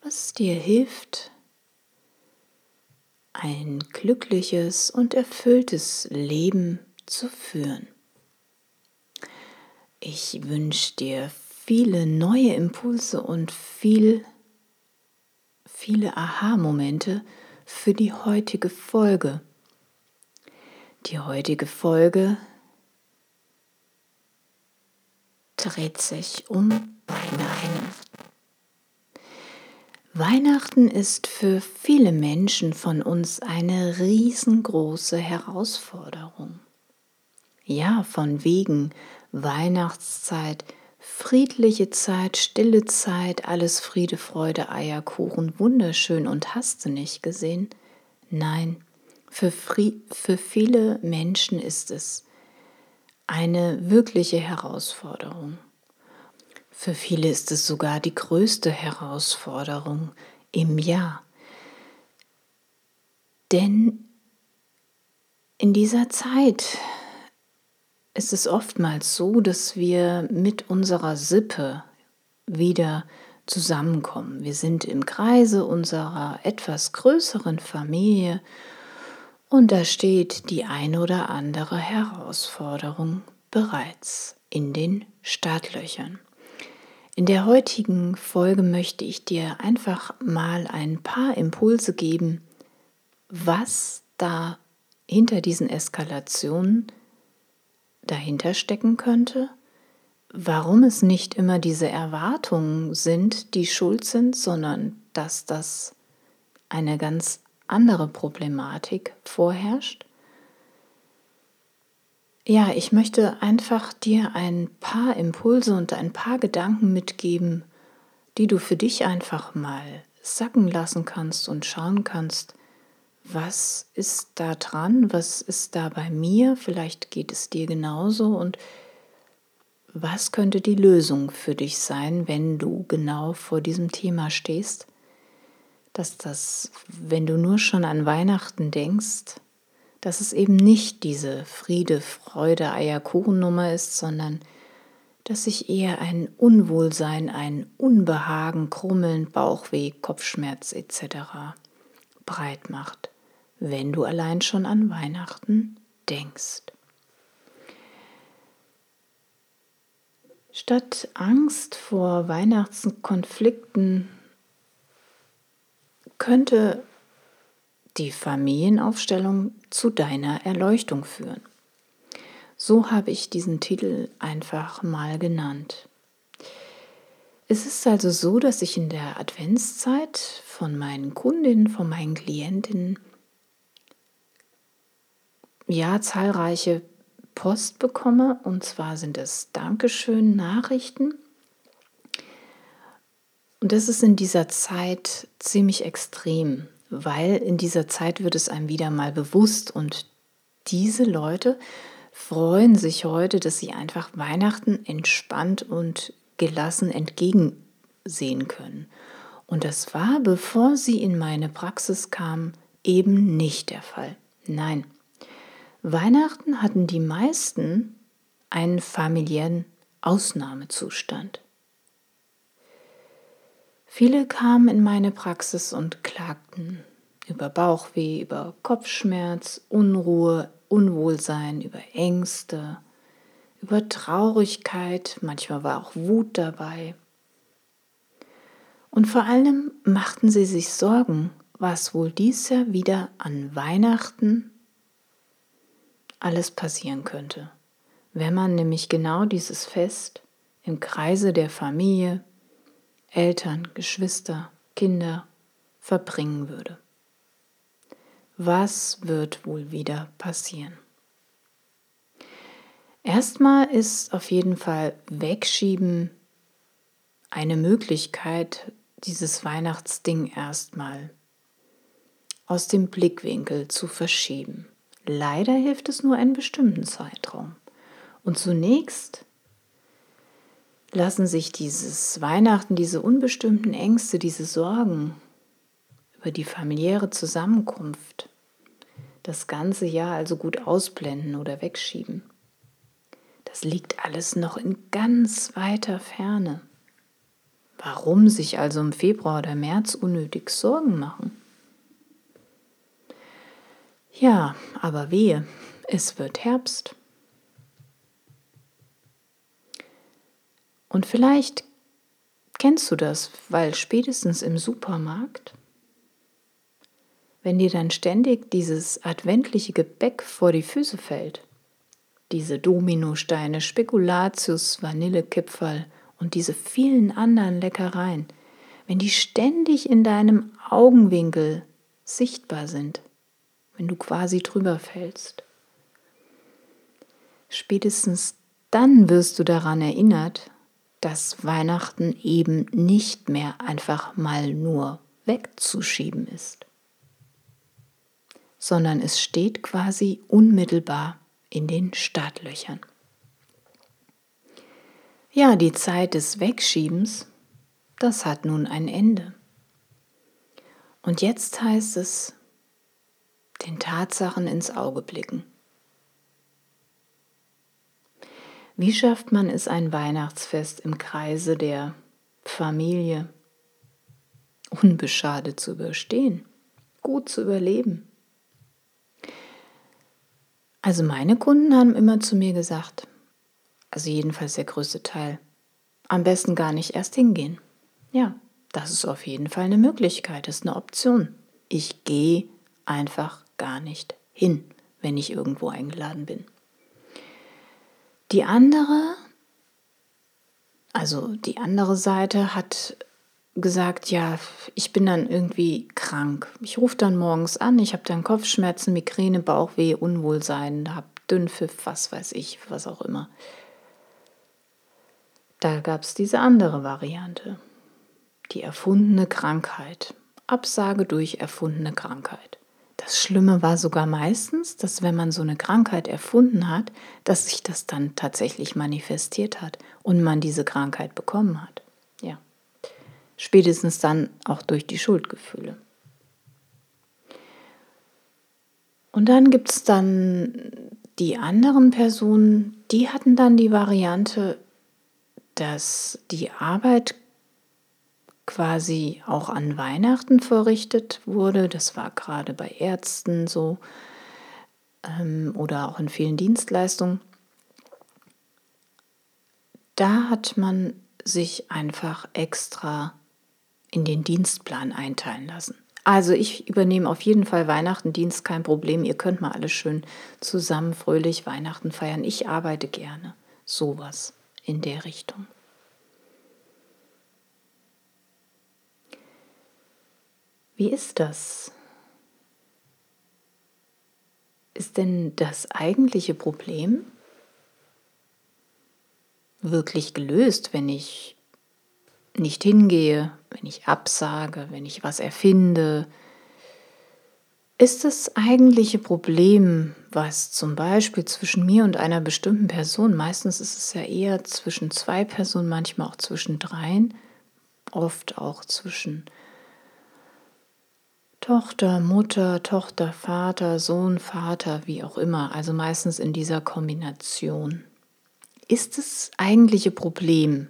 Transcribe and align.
was 0.00 0.32
dir 0.32 0.54
hilft, 0.54 1.32
ein 3.32 3.80
glückliches 3.80 4.92
und 4.92 5.14
erfülltes 5.14 6.06
Leben 6.12 6.78
zu 7.04 7.28
führen. 7.28 7.88
Ich 10.02 10.40
wünsche 10.44 10.96
dir 10.96 11.30
viele 11.66 12.06
neue 12.06 12.54
Impulse 12.54 13.22
und 13.22 13.52
viel, 13.52 14.24
viele 15.66 16.16
Aha-Momente 16.16 17.22
für 17.66 17.92
die 17.92 18.10
heutige 18.10 18.70
Folge. 18.70 19.42
Die 21.06 21.18
heutige 21.18 21.66
Folge 21.66 22.38
dreht 25.56 26.00
sich 26.00 26.48
um 26.48 26.70
Weihnachten. 27.06 27.94
Weihnachten 30.14 30.88
ist 30.88 31.26
für 31.26 31.60
viele 31.60 32.12
Menschen 32.12 32.72
von 32.72 33.02
uns 33.02 33.40
eine 33.40 33.98
riesengroße 33.98 35.18
Herausforderung. 35.18 36.58
Ja, 37.64 38.02
von 38.02 38.42
wegen 38.42 38.90
Weihnachtszeit, 39.32 40.64
friedliche 40.98 41.90
Zeit, 41.90 42.36
stille 42.36 42.84
Zeit, 42.84 43.46
alles 43.46 43.80
Friede, 43.80 44.16
Freude, 44.16 44.70
Eierkuchen, 44.70 45.58
wunderschön 45.58 46.26
und 46.26 46.54
hast 46.54 46.84
du 46.84 46.90
nicht 46.90 47.22
gesehen? 47.22 47.70
Nein, 48.30 48.84
für, 49.30 49.50
für 49.50 50.36
viele 50.36 50.98
Menschen 51.02 51.58
ist 51.60 51.90
es 51.90 52.24
eine 53.26 53.90
wirkliche 53.90 54.38
Herausforderung. 54.38 55.58
Für 56.70 56.94
viele 56.94 57.28
ist 57.28 57.52
es 57.52 57.66
sogar 57.66 58.00
die 58.00 58.14
größte 58.14 58.70
Herausforderung 58.70 60.12
im 60.50 60.78
Jahr. 60.78 61.22
Denn 63.52 64.08
in 65.58 65.72
dieser 65.72 66.08
Zeit 66.08 66.78
ist 68.14 68.32
es 68.32 68.48
oftmals 68.48 69.16
so, 69.16 69.40
dass 69.40 69.76
wir 69.76 70.28
mit 70.30 70.68
unserer 70.68 71.16
Sippe 71.16 71.84
wieder 72.46 73.04
zusammenkommen. 73.46 74.42
Wir 74.42 74.54
sind 74.54 74.84
im 74.84 75.06
Kreise 75.06 75.64
unserer 75.64 76.40
etwas 76.42 76.92
größeren 76.92 77.58
Familie 77.58 78.40
und 79.48 79.72
da 79.72 79.84
steht 79.84 80.50
die 80.50 80.64
eine 80.64 81.00
oder 81.00 81.30
andere 81.30 81.76
Herausforderung 81.76 83.22
bereits 83.50 84.36
in 84.48 84.72
den 84.72 85.04
Startlöchern. 85.22 86.20
In 87.16 87.26
der 87.26 87.44
heutigen 87.44 88.16
Folge 88.16 88.62
möchte 88.62 89.04
ich 89.04 89.24
dir 89.24 89.56
einfach 89.60 90.14
mal 90.24 90.66
ein 90.68 91.02
paar 91.02 91.36
Impulse 91.36 91.92
geben, 91.92 92.40
was 93.28 94.04
da 94.16 94.58
hinter 95.08 95.40
diesen 95.40 95.68
Eskalationen 95.68 96.86
dahinter 98.10 98.54
stecken 98.54 98.96
könnte? 98.96 99.48
Warum 100.32 100.84
es 100.84 101.02
nicht 101.02 101.34
immer 101.34 101.58
diese 101.58 101.88
Erwartungen 101.88 102.94
sind, 102.94 103.54
die 103.54 103.66
schuld 103.66 104.04
sind, 104.04 104.36
sondern 104.36 105.00
dass 105.12 105.44
das 105.44 105.94
eine 106.68 106.98
ganz 106.98 107.40
andere 107.66 108.06
Problematik 108.06 109.14
vorherrscht? 109.24 110.06
Ja, 112.46 112.70
ich 112.74 112.90
möchte 112.92 113.42
einfach 113.42 113.92
dir 113.92 114.32
ein 114.34 114.70
paar 114.80 115.16
Impulse 115.16 115.74
und 115.74 115.92
ein 115.92 116.12
paar 116.12 116.38
Gedanken 116.38 116.92
mitgeben, 116.92 117.64
die 118.38 118.46
du 118.46 118.58
für 118.58 118.76
dich 118.76 119.04
einfach 119.04 119.54
mal 119.54 120.02
sacken 120.22 120.68
lassen 120.68 121.04
kannst 121.04 121.48
und 121.48 121.64
schauen 121.64 122.04
kannst, 122.04 122.54
was 123.24 123.86
ist 123.94 124.30
da 124.34 124.54
dran, 124.54 125.12
was 125.12 125.42
ist 125.42 125.76
da 125.76 125.88
bei 125.88 126.10
mir, 126.10 126.56
vielleicht 126.56 127.10
geht 127.10 127.32
es 127.32 127.50
dir 127.50 127.66
genauso. 127.66 128.36
Und 128.36 128.58
was 129.92 130.32
könnte 130.32 130.60
die 130.60 130.74
Lösung 130.74 131.30
für 131.30 131.54
dich 131.54 131.78
sein, 131.78 132.28
wenn 132.28 132.58
du 132.58 132.84
genau 132.88 133.32
vor 133.32 133.60
diesem 133.60 133.90
Thema 133.90 134.30
stehst, 134.30 134.86
dass 135.92 136.16
das, 136.16 136.70
wenn 136.88 137.26
du 137.26 137.36
nur 137.36 137.58
schon 137.58 137.84
an 137.84 138.06
Weihnachten 138.06 138.70
denkst, 138.70 139.36
dass 140.00 140.20
es 140.20 140.32
eben 140.32 140.56
nicht 140.56 141.02
diese 141.02 141.44
Friede, 141.44 142.00
Freude, 142.00 142.72
Eierkuchennummer 142.72 143.72
ist, 143.72 143.96
sondern 143.98 144.40
dass 145.24 145.44
sich 145.44 145.68
eher 145.68 146.00
ein 146.00 146.28
Unwohlsein, 146.38 147.28
ein 147.28 147.66
Unbehagen, 147.76 148.70
Krummeln, 148.70 149.30
Bauchweh, 149.30 149.90
Kopfschmerz 149.90 150.72
etc. 150.72 151.54
breit 152.30 152.70
macht 152.70 153.10
wenn 153.60 153.92
du 153.92 154.04
allein 154.04 154.40
schon 154.40 154.66
an 154.66 154.90
Weihnachten 154.90 155.76
denkst. 156.08 156.62
Statt 160.50 161.08
Angst 161.14 161.76
vor 161.76 162.26
Weihnachtskonflikten 162.26 164.08
könnte 166.18 166.82
die 167.98 168.10
Familienaufstellung 168.10 169.54
zu 169.68 169.90
deiner 169.90 170.44
Erleuchtung 170.44 171.04
führen. 171.04 171.42
So 172.56 172.90
habe 172.90 173.10
ich 173.10 173.30
diesen 173.30 173.60
Titel 173.60 174.08
einfach 174.18 174.82
mal 174.82 175.18
genannt. 175.18 175.88
Es 177.52 177.66
ist 177.66 177.84
also 177.84 178.10
so, 178.10 178.38
dass 178.38 178.62
ich 178.62 178.76
in 178.76 178.88
der 178.88 179.18
Adventszeit 179.18 180.18
von 180.46 180.78
meinen 180.78 181.14
Kundinnen, 181.14 181.66
von 181.66 181.88
meinen 181.88 182.14
Klientinnen 182.14 182.96
ja 185.66 186.00
zahlreiche 186.00 186.80
Post 187.34 187.80
bekomme. 187.80 188.38
Und 188.44 188.62
zwar 188.62 188.96
sind 188.96 189.18
es 189.18 189.48
Dankeschön-Nachrichten. 189.52 191.14
Und 193.58 193.72
das 193.72 193.88
ist 193.88 194.04
in 194.04 194.14
dieser 194.14 194.46
Zeit 194.46 195.26
ziemlich 195.40 195.84
extrem, 195.84 196.68
weil 196.88 197.34
in 197.38 197.56
dieser 197.56 197.88
Zeit 197.88 198.22
wird 198.22 198.36
es 198.36 198.48
einem 198.48 198.68
wieder 198.68 198.90
mal 198.90 199.10
bewusst 199.10 199.74
und 199.74 200.06
diese 200.68 201.02
Leute 201.02 201.58
freuen 202.12 202.76
sich 202.76 203.06
heute, 203.06 203.40
dass 203.40 203.58
sie 203.58 203.72
einfach 203.72 204.10
Weihnachten 204.14 204.86
entspannt 204.86 205.62
und 205.62 206.12
gelassen 206.40 206.90
entgegensehen 206.90 208.48
können. 208.48 208.86
Und 209.46 209.62
das 209.64 209.92
war, 209.92 210.20
bevor 210.20 210.76
sie 210.78 211.02
in 211.02 211.18
meine 211.18 211.50
Praxis 211.50 212.10
kamen, 212.10 212.54
eben 212.82 213.36
nicht 213.36 213.68
der 213.68 213.82
Fall. 213.82 214.16
Nein, 214.46 214.86
Weihnachten 215.82 216.62
hatten 216.62 216.86
die 216.86 216.98
meisten 216.98 217.94
einen 218.48 218.80
familiären 218.80 219.66
Ausnahmezustand. 220.00 221.42
Viele 223.84 224.26
kamen 224.26 224.68
in 224.68 224.82
meine 224.82 225.10
Praxis 225.10 225.74
und 225.74 226.02
klagten 226.02 226.82
über 227.26 227.50
Bauchweh, 227.50 228.22
über 228.22 228.54
Kopfschmerz, 228.62 229.60
Unruhe, 229.68 230.48
Unwohlsein, 230.68 231.60
über 231.60 231.80
Ängste, 231.92 232.78
über 233.62 233.88
Traurigkeit, 233.88 235.18
manchmal 235.20 235.62
war 235.62 235.80
auch 235.80 235.94
Wut 235.94 236.38
dabei. 236.38 236.94
Und 238.90 239.06
vor 239.06 239.24
allem 239.24 239.72
machten 239.84 240.30
sie 240.30 240.46
sich 240.46 240.72
Sorgen, 240.72 241.30
was 241.58 241.94
wohl 241.94 242.10
dies 242.10 242.48
Jahr 242.48 242.72
wieder 242.72 243.10
an 243.18 243.54
Weihnachten 243.54 244.50
alles 246.18 246.50
passieren 246.50 247.04
könnte. 247.04 247.50
wenn 248.12 248.34
man 248.34 248.54
nämlich 248.56 248.88
genau 248.88 249.24
dieses 249.24 249.64
Fest 249.64 250.22
im 250.62 250.80
Kreise 250.80 251.32
der 251.32 251.48
Familie, 251.48 252.24
Eltern, 253.10 253.68
Geschwister, 253.74 254.50
Kinder 254.74 255.26
verbringen 255.78 256.48
würde. 256.48 256.78
Was 258.36 258.98
wird 259.06 259.46
wohl 259.46 259.70
wieder 259.70 260.08
passieren? 260.18 260.76
Erstmal 263.02 263.70
ist 263.70 264.12
auf 264.12 264.30
jeden 264.30 264.56
Fall 264.56 264.94
Wegschieben 265.08 266.10
eine 267.30 267.56
Möglichkeit, 267.56 268.72
dieses 269.04 269.44
Weihnachtsding 269.44 270.32
erstmal 270.34 271.10
aus 272.46 272.68
dem 272.68 272.88
Blickwinkel 272.88 273.68
zu 273.68 273.86
verschieben. 273.86 274.66
Leider 275.06 275.54
hilft 275.54 275.88
es 275.88 276.02
nur 276.02 276.16
einen 276.16 276.34
bestimmten 276.34 276.84
Zeitraum. 276.84 277.56
Und 278.22 278.36
zunächst 278.36 279.24
lassen 280.92 281.26
sich 281.26 281.52
dieses 281.52 282.20
Weihnachten, 282.20 282.74
diese 282.74 283.00
unbestimmten 283.00 283.72
Ängste, 283.72 284.18
diese 284.18 284.44
Sorgen 284.44 285.14
über 286.20 286.32
die 286.32 286.44
familiäre 286.44 287.08
Zusammenkunft 287.08 288.28
das 289.22 289.46
ganze 289.46 289.86
Jahr 289.86 290.14
also 290.14 290.36
gut 290.36 290.66
ausblenden 290.66 291.36
oder 291.36 291.62
wegschieben. 291.62 292.22
Das 293.50 293.64
liegt 293.64 294.04
alles 294.04 294.36
noch 294.36 294.56
in 294.56 294.78
ganz 294.92 295.56
weiter 295.56 295.98
Ferne. 295.98 296.60
Warum 297.78 298.28
sich 298.28 298.58
also 298.58 298.80
im 298.80 298.92
Februar 298.92 299.40
oder 299.40 299.56
März 299.56 299.94
unnötig 299.94 300.50
Sorgen 300.50 300.98
machen? 300.98 301.36
Ja, 304.12 304.54
aber 304.80 305.10
wehe, 305.10 305.46
es 305.88 306.18
wird 306.18 306.44
Herbst. 306.44 306.94
Und 310.88 311.06
vielleicht 311.06 311.64
kennst 312.58 312.90
du 312.90 312.96
das, 312.96 313.30
weil 313.48 313.74
spätestens 313.74 314.42
im 314.42 314.58
Supermarkt, 314.58 315.54
wenn 317.42 317.58
dir 317.58 317.70
dann 317.70 317.90
ständig 317.90 318.50
dieses 318.50 319.02
adventliche 319.04 319.72
Gebäck 319.72 320.22
vor 320.22 320.52
die 320.52 320.62
Füße 320.62 320.98
fällt, 320.98 321.42
diese 322.32 322.58
Dominosteine, 322.58 323.60
Spekulatius, 323.60 324.82
Vanillekipferl 324.82 325.86
und 326.18 326.34
diese 326.34 326.54
vielen 326.54 327.10
anderen 327.10 327.60
Leckereien, 327.60 328.26
wenn 328.86 328.98
die 328.98 329.10
ständig 329.10 329.88
in 329.88 330.04
deinem 330.04 330.52
Augenwinkel 330.68 331.64
sichtbar 332.04 332.68
sind, 332.68 333.00
wenn 333.76 333.88
du 333.88 333.96
quasi 333.96 334.40
drüber 334.40 334.78
fällst. 334.78 335.44
Spätestens 337.48 338.34
dann 338.70 339.08
wirst 339.08 339.38
du 339.38 339.44
daran 339.44 339.80
erinnert, 339.80 340.50
dass 341.00 341.44
Weihnachten 341.44 342.14
eben 342.22 342.66
nicht 342.72 343.28
mehr 343.28 343.60
einfach 343.60 344.16
mal 344.16 344.54
nur 344.54 345.00
wegzuschieben 345.24 346.26
ist, 346.28 346.66
sondern 348.58 349.00
es 349.00 349.20
steht 349.20 349.62
quasi 349.62 350.20
unmittelbar 350.28 351.19
in 351.50 351.66
den 351.66 351.92
Startlöchern. 351.92 352.80
Ja, 355.32 355.56
die 355.56 355.72
Zeit 355.72 356.14
des 356.14 356.40
Wegschiebens, 356.40 357.26
das 357.98 358.24
hat 358.24 358.44
nun 358.44 358.66
ein 358.66 358.88
Ende. 358.88 359.34
Und 361.02 361.22
jetzt 361.22 361.62
heißt 361.62 361.96
es, 361.96 362.34
den 363.66 363.78
Tatsachen 363.78 364.46
ins 364.46 364.70
Auge 364.70 365.02
blicken. 365.02 365.44
Wie 368.76 368.92
schafft 368.92 369.30
man 369.30 369.50
es, 369.50 369.68
ein 369.68 369.92
Weihnachtsfest 369.92 370.80
im 370.80 370.96
Kreise 370.96 371.56
der 371.56 371.94
Familie 372.42 373.28
unbeschadet 374.70 375.60
zu 375.60 375.72
überstehen, 375.72 376.48
gut 377.02 377.28
zu 377.28 377.42
überleben? 377.42 378.09
Also 380.82 381.02
meine 381.02 381.36
Kunden 381.36 381.74
haben 381.74 381.94
immer 381.94 382.20
zu 382.20 382.36
mir 382.36 382.52
gesagt, 382.52 383.06
also 383.90 384.08
jedenfalls 384.08 384.54
der 384.54 384.64
größte 384.64 385.02
Teil, 385.02 385.38
am 386.08 386.24
besten 386.24 386.54
gar 386.54 386.72
nicht 386.72 386.94
erst 386.94 387.14
hingehen. 387.14 387.58
Ja, 388.12 388.34
das 388.72 388.90
ist 388.90 389.04
auf 389.04 389.26
jeden 389.26 389.48
Fall 389.48 389.64
eine 389.64 389.78
Möglichkeit, 389.78 390.48
das 390.48 390.56
ist 390.56 390.66
eine 390.66 390.76
Option. 390.76 391.34
Ich 391.68 392.04
gehe 392.04 392.48
einfach 392.84 393.44
gar 393.58 393.80
nicht 393.80 394.14
hin, 394.32 394.64
wenn 395.00 395.16
ich 395.16 395.32
irgendwo 395.32 395.68
eingeladen 395.68 396.26
bin. 396.26 396.44
Die 398.32 398.44
andere, 398.44 399.16
also 400.92 401.34
die 401.34 401.58
andere 401.58 401.96
Seite 401.96 402.54
hat 402.54 402.96
gesagt, 403.54 404.10
ja, 404.10 404.38
ich 404.74 404.92
bin 404.92 405.06
dann 405.06 405.28
irgendwie 405.28 405.88
krank. 406.10 406.48
Ich 406.60 406.78
rufe 406.78 406.96
dann 406.96 407.16
morgens 407.16 407.56
an, 407.56 407.78
ich 407.78 407.92
habe 407.92 408.02
dann 408.04 408.24
Kopfschmerzen, 408.24 408.92
Migräne, 408.92 409.40
Bauchweh, 409.40 409.94
Unwohlsein, 409.94 410.94
habe 410.96 411.06
Dünnpfiff, 411.30 411.86
was 411.86 412.10
weiß 412.10 412.32
ich, 412.32 412.58
was 412.68 412.88
auch 412.88 413.00
immer. 413.00 413.28
Da 415.60 415.78
gab 415.80 416.02
es 416.02 416.14
diese 416.14 416.40
andere 416.40 416.82
Variante, 416.82 417.60
die 418.50 418.62
erfundene 418.62 419.26
Krankheit, 419.26 420.14
Absage 420.48 421.04
durch 421.04 421.36
erfundene 421.36 421.92
Krankheit. 421.92 422.58
Das 422.96 423.22
Schlimme 423.22 423.62
war 423.62 423.76
sogar 423.76 424.06
meistens, 424.06 424.76
dass 424.76 425.02
wenn 425.02 425.14
man 425.14 425.30
so 425.30 425.42
eine 425.42 425.56
Krankheit 425.56 426.08
erfunden 426.08 426.68
hat, 426.68 426.90
dass 427.22 427.46
sich 427.46 427.62
das 427.62 427.86
dann 427.86 428.16
tatsächlich 428.16 428.74
manifestiert 428.74 429.62
hat 429.62 429.78
und 430.02 430.22
man 430.22 430.40
diese 430.40 430.64
Krankheit 430.64 431.14
bekommen 431.14 431.62
hat. 431.62 431.82
Ja. 432.20 432.38
Spätestens 433.36 434.00
dann 434.00 434.30
auch 434.44 434.62
durch 434.62 434.86
die 434.88 434.98
Schuldgefühle. 434.98 435.76
Und 439.12 439.28
dann 439.28 439.50
gibt 439.50 439.70
es 439.70 439.84
dann 439.84 440.72
die 441.18 441.36
anderen 441.36 441.90
Personen, 441.90 442.82
die 442.90 443.08
hatten 443.08 443.36
dann 443.36 443.56
die 443.56 443.72
Variante, 443.72 444.58
dass 445.54 446.18
die 446.30 446.50
Arbeit 446.50 447.14
quasi 448.46 449.22
auch 449.26 449.48
an 449.48 449.76
Weihnachten 449.76 450.40
verrichtet 450.40 451.20
wurde. 451.26 451.68
Das 451.68 451.96
war 451.96 452.10
gerade 452.10 452.52
bei 452.52 452.68
Ärzten 452.78 453.46
so 453.46 453.78
ähm, 455.04 455.52
oder 455.56 455.88
auch 455.88 456.00
in 456.00 456.08
vielen 456.08 456.36
Dienstleistungen. 456.36 457.20
Da 459.94 460.30
hat 460.30 460.56
man 460.56 460.94
sich 461.24 461.70
einfach 461.70 462.28
extra 462.32 463.14
in 463.90 464.04
den 464.04 464.24
Dienstplan 464.24 464.92
einteilen 464.92 465.46
lassen. 465.46 465.76
Also 466.10 466.32
ich 466.32 466.68
übernehme 466.68 467.08
auf 467.08 467.20
jeden 467.20 467.46
Fall 467.46 467.68
Weihnachtendienst, 467.68 468.44
kein 468.44 468.64
Problem. 468.64 469.04
Ihr 469.04 469.14
könnt 469.14 469.40
mal 469.40 469.52
alle 469.52 469.68
schön 469.68 470.02
zusammen 470.40 470.92
fröhlich 470.92 471.46
Weihnachten 471.46 471.92
feiern. 471.92 472.24
Ich 472.24 472.48
arbeite 472.48 472.88
gerne. 472.88 473.36
Sowas 473.64 474.34
in 474.64 474.80
der 474.80 475.04
Richtung. 475.04 475.46
Wie 480.74 480.90
ist 480.90 481.20
das? 481.20 481.70
Ist 484.74 484.96
denn 484.96 485.36
das 485.36 485.70
eigentliche 485.70 486.34
Problem 486.34 487.04
wirklich 489.62 490.12
gelöst, 490.12 490.72
wenn 490.72 490.88
ich 490.88 491.36
nicht 492.40 492.62
hingehe, 492.62 493.32
wenn 493.50 493.66
ich 493.66 493.86
absage, 493.86 494.66
wenn 494.70 494.86
ich 494.86 495.04
was 495.04 495.20
erfinde? 495.20 496.06
Ist 497.78 498.04
das 498.04 498.36
eigentliche 498.36 498.98
Problem, 498.98 499.94
was 500.10 500.50
zum 500.50 500.76
Beispiel 500.76 501.24
zwischen 501.24 501.64
mir 501.64 501.84
und 501.84 501.96
einer 501.96 502.20
bestimmten 502.20 502.66
Person, 502.66 503.14
meistens 503.14 503.60
ist 503.60 503.78
es 503.78 503.94
ja 503.94 504.02
eher 504.02 504.44
zwischen 504.44 504.90
zwei 504.90 505.24
Personen, 505.24 505.68
manchmal 505.68 506.08
auch 506.08 506.16
zwischen 506.16 506.58
dreien, 506.58 507.14
oft 507.92 508.38
auch 508.38 508.64
zwischen 508.64 509.24
Tochter, 511.40 512.00
Mutter, 512.00 512.62
Tochter, 512.62 513.14
Vater, 513.14 513.78
Sohn, 513.78 514.18
Vater, 514.18 514.82
wie 514.84 515.02
auch 515.02 515.16
immer, 515.16 515.54
also 515.54 515.72
meistens 515.72 516.18
in 516.18 516.34
dieser 516.34 516.60
Kombination. 516.60 517.84
Ist 518.68 518.98
das 518.98 519.30
eigentliche 519.38 519.90
Problem 519.90 520.68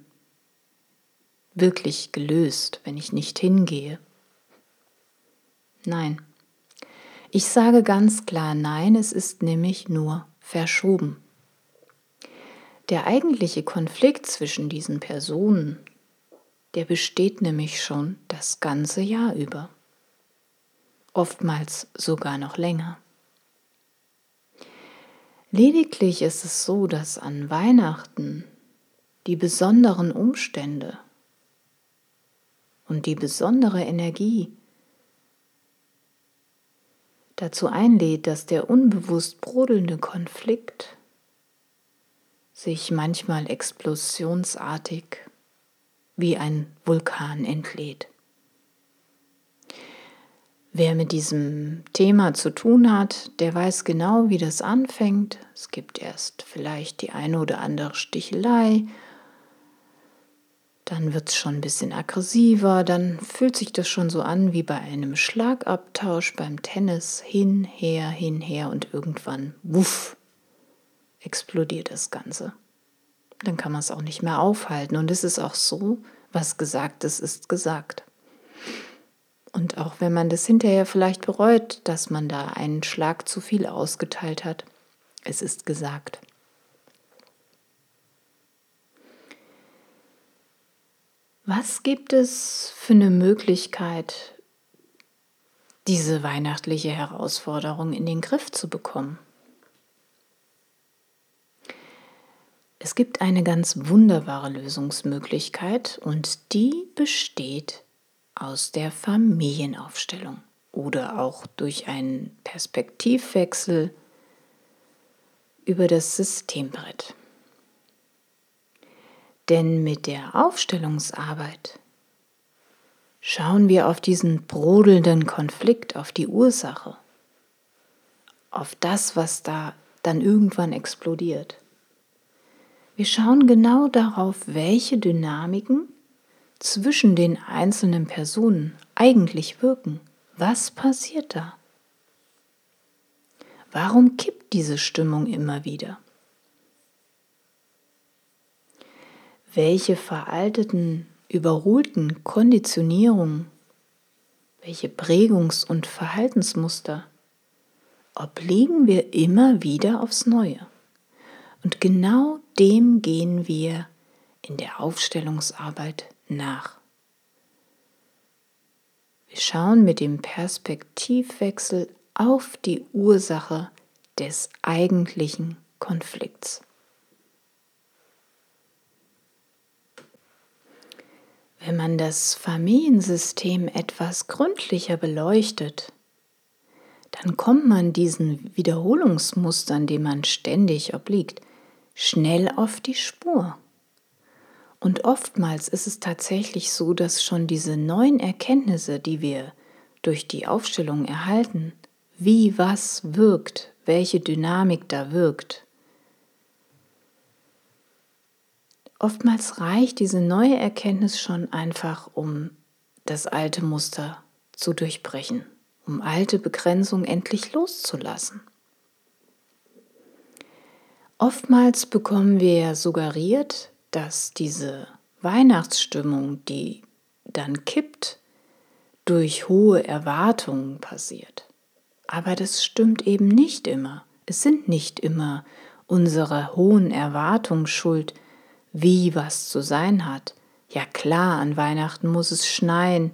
wirklich 1.54 2.12
gelöst, 2.12 2.80
wenn 2.84 2.96
ich 2.96 3.12
nicht 3.12 3.38
hingehe? 3.38 3.98
Nein. 5.84 6.20
Ich 7.30 7.46
sage 7.46 7.82
ganz 7.82 8.26
klar 8.26 8.54
nein, 8.54 8.96
es 8.96 9.12
ist 9.12 9.42
nämlich 9.42 9.88
nur 9.88 10.26
verschoben. 10.40 11.22
Der 12.88 13.06
eigentliche 13.06 13.62
Konflikt 13.62 14.26
zwischen 14.26 14.68
diesen 14.68 14.98
Personen, 14.98 15.78
der 16.74 16.84
besteht 16.84 17.40
nämlich 17.40 17.82
schon 17.82 18.18
das 18.26 18.58
ganze 18.60 19.00
Jahr 19.00 19.34
über 19.34 19.70
oftmals 21.12 21.88
sogar 21.94 22.38
noch 22.38 22.56
länger. 22.56 22.98
Lediglich 25.50 26.22
ist 26.22 26.44
es 26.44 26.64
so, 26.64 26.86
dass 26.86 27.18
an 27.18 27.50
Weihnachten 27.50 28.44
die 29.26 29.36
besonderen 29.36 30.12
Umstände 30.12 30.98
und 32.90 33.06
die 33.06 33.14
besondere 33.14 33.82
Energie 33.82 34.52
dazu 37.36 37.68
einlädt, 37.68 38.26
dass 38.26 38.46
der 38.46 38.68
unbewusst 38.68 39.40
brodelnde 39.40 39.96
Konflikt 39.96 40.96
sich 42.52 42.90
manchmal 42.90 43.48
explosionsartig 43.48 45.04
wie 46.16 46.36
ein 46.36 46.66
Vulkan 46.84 47.44
entlädt. 47.44 48.08
Wer 50.72 50.94
mit 50.96 51.12
diesem 51.12 51.84
Thema 51.92 52.34
zu 52.34 52.50
tun 52.50 52.92
hat, 52.92 53.40
der 53.40 53.54
weiß 53.54 53.84
genau, 53.84 54.28
wie 54.28 54.38
das 54.38 54.62
anfängt. 54.62 55.38
Es 55.54 55.70
gibt 55.70 56.00
erst 56.00 56.42
vielleicht 56.42 57.02
die 57.02 57.10
eine 57.10 57.40
oder 57.40 57.60
andere 57.60 57.94
Stichelei, 57.94 58.84
dann 60.90 61.14
wird 61.14 61.28
es 61.28 61.36
schon 61.36 61.54
ein 61.54 61.60
bisschen 61.60 61.92
aggressiver, 61.92 62.82
dann 62.82 63.20
fühlt 63.20 63.56
sich 63.56 63.72
das 63.72 63.86
schon 63.86 64.10
so 64.10 64.22
an 64.22 64.52
wie 64.52 64.64
bei 64.64 64.74
einem 64.74 65.14
Schlagabtausch 65.14 66.34
beim 66.34 66.62
Tennis, 66.62 67.22
hin, 67.24 67.62
her, 67.62 68.08
hin, 68.08 68.40
her 68.40 68.70
und 68.70 68.88
irgendwann, 68.92 69.54
wuff, 69.62 70.16
explodiert 71.20 71.92
das 71.92 72.10
Ganze. 72.10 72.54
Dann 73.44 73.56
kann 73.56 73.70
man 73.70 73.78
es 73.78 73.92
auch 73.92 74.02
nicht 74.02 74.22
mehr 74.24 74.40
aufhalten 74.40 74.96
und 74.96 75.12
es 75.12 75.22
ist 75.22 75.38
auch 75.38 75.54
so, 75.54 75.98
was 76.32 76.56
gesagt 76.56 77.04
ist, 77.04 77.20
ist 77.20 77.48
gesagt. 77.48 78.02
Und 79.52 79.78
auch 79.78 79.94
wenn 80.00 80.12
man 80.12 80.28
das 80.28 80.44
hinterher 80.44 80.86
vielleicht 80.86 81.24
bereut, 81.24 81.82
dass 81.84 82.10
man 82.10 82.28
da 82.28 82.48
einen 82.48 82.82
Schlag 82.82 83.28
zu 83.28 83.40
viel 83.40 83.64
ausgeteilt 83.66 84.44
hat, 84.44 84.64
es 85.22 85.40
ist 85.40 85.66
gesagt. 85.66 86.18
Was 91.52 91.82
gibt 91.82 92.12
es 92.12 92.72
für 92.76 92.92
eine 92.92 93.10
Möglichkeit, 93.10 94.36
diese 95.88 96.22
weihnachtliche 96.22 96.90
Herausforderung 96.90 97.92
in 97.92 98.06
den 98.06 98.20
Griff 98.20 98.52
zu 98.52 98.68
bekommen? 98.68 99.18
Es 102.78 102.94
gibt 102.94 103.20
eine 103.20 103.42
ganz 103.42 103.74
wunderbare 103.76 104.48
Lösungsmöglichkeit 104.48 105.98
und 106.04 106.52
die 106.52 106.86
besteht 106.94 107.82
aus 108.36 108.70
der 108.70 108.92
Familienaufstellung 108.92 110.44
oder 110.70 111.18
auch 111.18 111.48
durch 111.48 111.88
einen 111.88 112.38
Perspektivwechsel 112.44 113.92
über 115.64 115.88
das 115.88 116.16
Systembrett. 116.16 117.16
Denn 119.50 119.82
mit 119.82 120.06
der 120.06 120.36
Aufstellungsarbeit 120.36 121.80
schauen 123.20 123.68
wir 123.68 123.88
auf 123.88 124.00
diesen 124.00 124.44
brodelnden 124.44 125.26
Konflikt, 125.26 125.96
auf 125.96 126.12
die 126.12 126.28
Ursache, 126.28 126.96
auf 128.52 128.76
das, 128.76 129.16
was 129.16 129.42
da 129.42 129.74
dann 130.04 130.20
irgendwann 130.20 130.72
explodiert. 130.72 131.58
Wir 132.94 133.04
schauen 133.06 133.48
genau 133.48 133.88
darauf, 133.88 134.36
welche 134.46 134.98
Dynamiken 134.98 135.88
zwischen 136.60 137.16
den 137.16 137.36
einzelnen 137.42 138.06
Personen 138.06 138.76
eigentlich 138.94 139.62
wirken. 139.62 139.98
Was 140.36 140.70
passiert 140.70 141.34
da? 141.34 141.54
Warum 143.72 144.16
kippt 144.16 144.52
diese 144.52 144.78
Stimmung 144.78 145.26
immer 145.26 145.64
wieder? 145.64 145.98
Welche 149.52 149.96
veralteten, 149.96 151.08
überholten 151.28 152.22
Konditionierungen, 152.22 153.46
welche 154.62 154.88
Prägungs- 154.88 155.64
und 155.64 155.86
Verhaltensmuster 155.86 157.04
obliegen 158.14 158.86
wir 158.86 159.12
immer 159.12 159.62
wieder 159.62 160.02
aufs 160.02 160.26
Neue? 160.26 160.66
Und 161.64 161.80
genau 161.80 162.38
dem 162.60 163.02
gehen 163.02 163.48
wir 163.48 163.88
in 164.46 164.56
der 164.56 164.78
Aufstellungsarbeit 164.78 166.06
nach. 166.28 166.78
Wir 169.26 169.38
schauen 169.38 169.84
mit 169.84 169.98
dem 169.98 170.22
Perspektivwechsel 170.22 171.88
auf 172.14 172.56
die 172.58 172.84
Ursache 172.92 173.70
des 174.16 174.48
eigentlichen 174.62 175.56
Konflikts. 175.80 176.62
Wenn 181.62 181.76
man 181.76 181.98
das 181.98 182.34
Familiensystem 182.34 183.68
etwas 183.68 184.28
gründlicher 184.28 184.96
beleuchtet, 184.96 185.92
dann 187.10 187.36
kommt 187.36 187.66
man 187.66 187.92
diesen 187.92 188.50
Wiederholungsmustern, 188.56 189.86
dem 189.86 190.04
man 190.04 190.24
ständig 190.24 190.94
obliegt, 190.94 191.42
schnell 191.94 192.50
auf 192.56 192.80
die 192.80 192.94
Spur. 192.94 193.58
Und 194.78 195.04
oftmals 195.04 195.68
ist 195.68 195.86
es 195.86 196.00
tatsächlich 196.00 196.72
so, 196.72 196.94
dass 196.94 197.22
schon 197.22 197.46
diese 197.46 197.76
neuen 197.76 198.20
Erkenntnisse, 198.20 198.98
die 198.98 199.20
wir 199.20 199.52
durch 200.00 200.26
die 200.26 200.46
Aufstellung 200.46 201.04
erhalten, 201.04 201.74
wie 202.16 202.56
was 202.56 203.02
wirkt, 203.14 203.72
welche 203.84 204.20
Dynamik 204.20 204.88
da 204.88 205.12
wirkt, 205.12 205.66
oftmals 209.00 209.60
reicht 209.60 209.98
diese 209.98 210.20
neue 210.20 210.56
Erkenntnis 210.56 211.20
schon 211.20 211.52
einfach, 211.52 212.08
um 212.14 212.50
das 213.06 213.26
alte 213.26 213.64
Muster 213.64 214.22
zu 214.52 214.72
durchbrechen, 214.72 215.44
um 215.86 216.00
alte 216.02 216.38
Begrenzungen 216.38 217.04
endlich 217.04 217.52
loszulassen. 217.52 218.42
Oftmals 221.18 221.86
bekommen 221.86 222.38
wir 222.40 222.76
suggeriert, 222.76 223.70
dass 223.90 224.32
diese 224.32 224.86
Weihnachtsstimmung, 225.22 226.44
die 226.44 226.82
dann 227.24 227.64
kippt, 227.64 228.20
durch 229.04 229.48
hohe 229.48 229.86
Erwartungen 229.86 230.78
passiert. 230.78 231.48
Aber 232.06 232.36
das 232.36 232.64
stimmt 232.64 233.06
eben 233.06 233.28
nicht 233.28 233.66
immer. 233.66 234.04
Es 234.26 234.42
sind 234.42 234.68
nicht 234.68 235.00
immer 235.00 235.44
unsere 235.86 236.54
hohen 236.54 236.90
Erwartungen 236.90 237.66
schuld, 237.66 238.14
wie 238.72 239.14
was 239.14 239.48
zu 239.48 239.60
sein 239.60 240.06
hat. 240.06 240.34
Ja 240.68 240.84
klar, 240.84 241.40
an 241.40 241.56
Weihnachten 241.56 242.08
muss 242.08 242.30
es 242.30 242.46
schneien. 242.46 243.12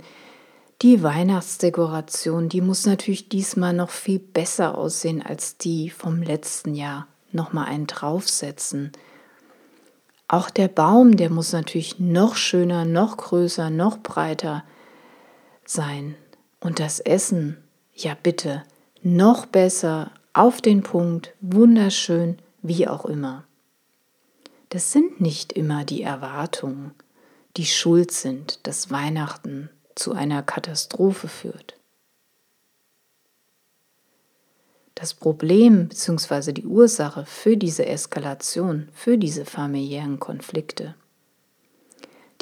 Die 0.82 1.02
Weihnachtsdekoration, 1.02 2.50
die 2.50 2.60
muss 2.60 2.84
natürlich 2.84 3.30
diesmal 3.30 3.72
noch 3.72 3.88
viel 3.88 4.18
besser 4.18 4.76
aussehen 4.76 5.22
als 5.22 5.56
die 5.56 5.88
vom 5.88 6.22
letzten 6.22 6.74
Jahr. 6.74 7.06
Nochmal 7.32 7.66
einen 7.66 7.86
draufsetzen. 7.86 8.92
Auch 10.28 10.50
der 10.50 10.68
Baum, 10.68 11.16
der 11.16 11.30
muss 11.30 11.52
natürlich 11.52 11.98
noch 11.98 12.36
schöner, 12.36 12.84
noch 12.84 13.16
größer, 13.16 13.70
noch 13.70 13.98
breiter 13.98 14.64
sein. 15.64 16.14
Und 16.60 16.78
das 16.78 17.00
Essen, 17.00 17.56
ja 17.94 18.16
bitte, 18.20 18.64
noch 19.02 19.46
besser, 19.46 20.10
auf 20.32 20.60
den 20.60 20.82
Punkt, 20.82 21.32
wunderschön, 21.40 22.38
wie 22.60 22.86
auch 22.86 23.06
immer. 23.06 23.45
Das 24.76 24.92
sind 24.92 25.22
nicht 25.22 25.54
immer 25.54 25.86
die 25.86 26.02
Erwartungen, 26.02 26.94
die 27.56 27.64
schuld 27.64 28.10
sind, 28.10 28.66
dass 28.66 28.90
Weihnachten 28.90 29.70
zu 29.94 30.12
einer 30.12 30.42
Katastrophe 30.42 31.28
führt. 31.28 31.80
Das 34.94 35.14
Problem 35.14 35.88
bzw. 35.88 36.52
die 36.52 36.66
Ursache 36.66 37.24
für 37.24 37.56
diese 37.56 37.86
Eskalation, 37.86 38.90
für 38.92 39.16
diese 39.16 39.46
familiären 39.46 40.20
Konflikte, 40.20 40.94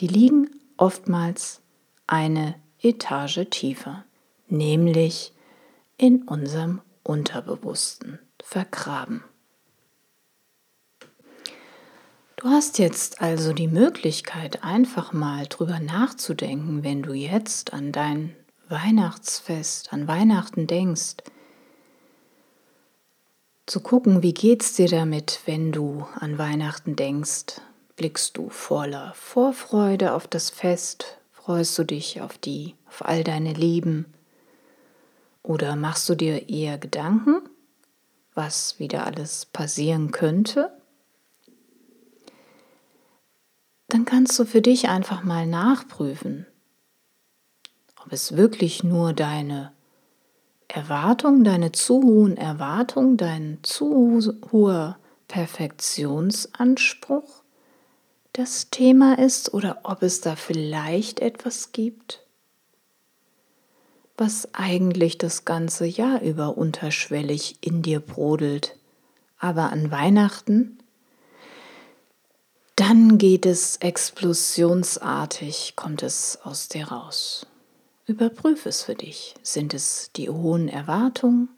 die 0.01 0.09
liegen 0.09 0.51
oftmals 0.77 1.61
eine 2.09 2.57
Etage 2.83 3.47
tiefer, 3.49 4.05
nämlich 4.49 5.33
in 5.99 6.23
unserem 6.23 6.81
Unterbewussten 7.05 8.19
vergraben. 8.43 9.23
Du 12.45 12.51
hast 12.51 12.79
jetzt 12.79 13.23
also 13.23 13.55
die 13.55 13.69
Möglichkeit, 13.69 14.63
einfach 14.65 15.15
mal 15.15 15.47
drüber 15.47 15.81
nachzudenken, 15.81 16.85
wenn 16.85 17.03
du 17.03 17.15
jetzt 17.15 17.73
an 17.73 17.91
dein 17.91 18.37
Weihnachtsfest, 18.69 19.95
an 19.95 20.09
Weihnachten 20.09 20.67
denkst, 20.67 21.15
zu 23.65 23.81
gucken, 23.81 24.23
wie 24.23 24.35
geht's 24.35 24.75
dir 24.75 24.89
damit, 24.89 25.41
wenn 25.47 25.73
du 25.73 26.07
an 26.17 26.37
Weihnachten 26.37 26.97
denkst. 26.97 27.63
Blickst 27.97 28.37
du 28.37 28.51
voller 28.51 29.15
Vorfreude 29.15 30.13
auf 30.13 30.29
das 30.29 30.51
Fest? 30.51 31.17
Freust 31.33 31.79
du 31.79 31.85
dich 31.85 32.21
auf 32.21 32.37
die, 32.37 32.75
auf 32.87 33.07
all 33.07 33.25
deine 33.25 33.55
Lieben? 33.55 34.05
Oder 35.43 35.77
machst 35.77 36.11
du 36.11 36.15
dir 36.15 36.51
eher 36.51 36.77
Gedanken? 36.77 37.41
was 38.35 38.79
wieder 38.79 39.07
alles 39.07 39.47
passieren 39.47 40.11
könnte, 40.11 40.73
dann 43.89 44.05
kannst 44.05 44.39
du 44.39 44.45
für 44.45 44.63
dich 44.63 44.89
einfach 44.89 45.25
mal 45.25 45.47
nachprüfen, 45.47 46.47
ob 48.05 48.13
es 48.13 48.37
wirklich 48.37 48.85
nur 48.85 49.13
deine 49.13 49.73
Erwartung, 50.69 51.43
deine 51.45 51.73
zu 51.73 52.03
hohen 52.03 52.37
Erwartungen, 52.37 53.17
dein 53.17 53.59
zu 53.63 54.21
hoher 54.51 54.99
Perfektionsanspruch 55.29 57.45
das 58.35 58.69
Thema 58.69 59.17
ist 59.19 59.55
oder 59.55 59.79
ob 59.85 60.03
es 60.03 60.21
da 60.21 60.35
vielleicht 60.35 61.21
etwas 61.21 61.71
gibt, 61.71 62.27
was 64.17 64.53
eigentlich 64.55 65.19
das 65.19 65.45
ganze 65.45 65.87
Jahr 65.87 66.21
über 66.21 66.59
unterschwellig 66.59 67.59
in 67.61 67.83
dir 67.83 68.01
brodelt. 68.01 68.77
Aber 69.39 69.71
an 69.71 69.93
Weihnachten, 69.93 70.79
dann 72.77 73.19
geht 73.19 73.47
es 73.47 73.77
explosionsartig, 73.77 75.75
kommt 75.77 76.03
es 76.03 76.39
aus 76.43 76.69
dir 76.69 76.89
raus. 76.89 77.47
Überprüfe 78.07 78.69
es 78.69 78.83
für 78.83 78.95
dich. 78.95 79.35
Sind 79.43 79.75
es 79.75 80.11
die 80.17 80.29
hohen 80.29 80.69
Erwartungen, 80.69 81.49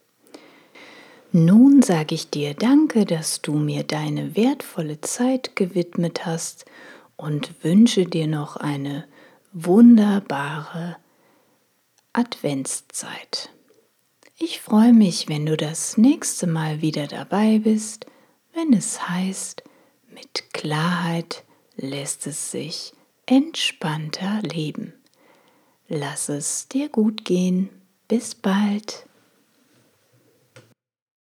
Nun 1.36 1.82
sage 1.82 2.14
ich 2.14 2.30
dir 2.30 2.54
danke, 2.54 3.08
dass 3.08 3.42
du 3.42 3.54
mir 3.54 3.82
deine 3.84 4.36
wertvolle 4.36 5.02
Zeit 5.02 5.56
gewidmet 5.56 6.28
hast 6.28 6.66
und 7.16 7.64
wünsche 7.64 8.06
dir 8.06 8.28
noch 8.28 8.56
eine 8.56 9.08
wunderbare 9.52 10.98
Adventszeit. 12.14 13.50
Ich 14.38 14.62
freue 14.62 14.94
mich, 14.94 15.28
wenn 15.28 15.48
du 15.48 15.58
das 15.58 15.98
nächste 15.98 16.46
Mal 16.46 16.84
wieder 16.84 17.08
dabei 17.08 17.58
bist, 17.58 18.06
wenn 18.54 18.72
es 18.72 19.10
heißt, 19.10 19.64
mit 20.12 20.54
Klarheit 20.54 21.44
lässt 21.76 22.28
es 22.28 22.52
sich 22.52 22.94
entspannter 23.26 24.44
leben. 24.44 24.94
Lass 25.88 26.30
es 26.30 26.68
dir 26.68 26.90
gut 26.90 27.26
gehen. 27.26 27.70
Bis 28.08 28.36
bald. 28.36 29.08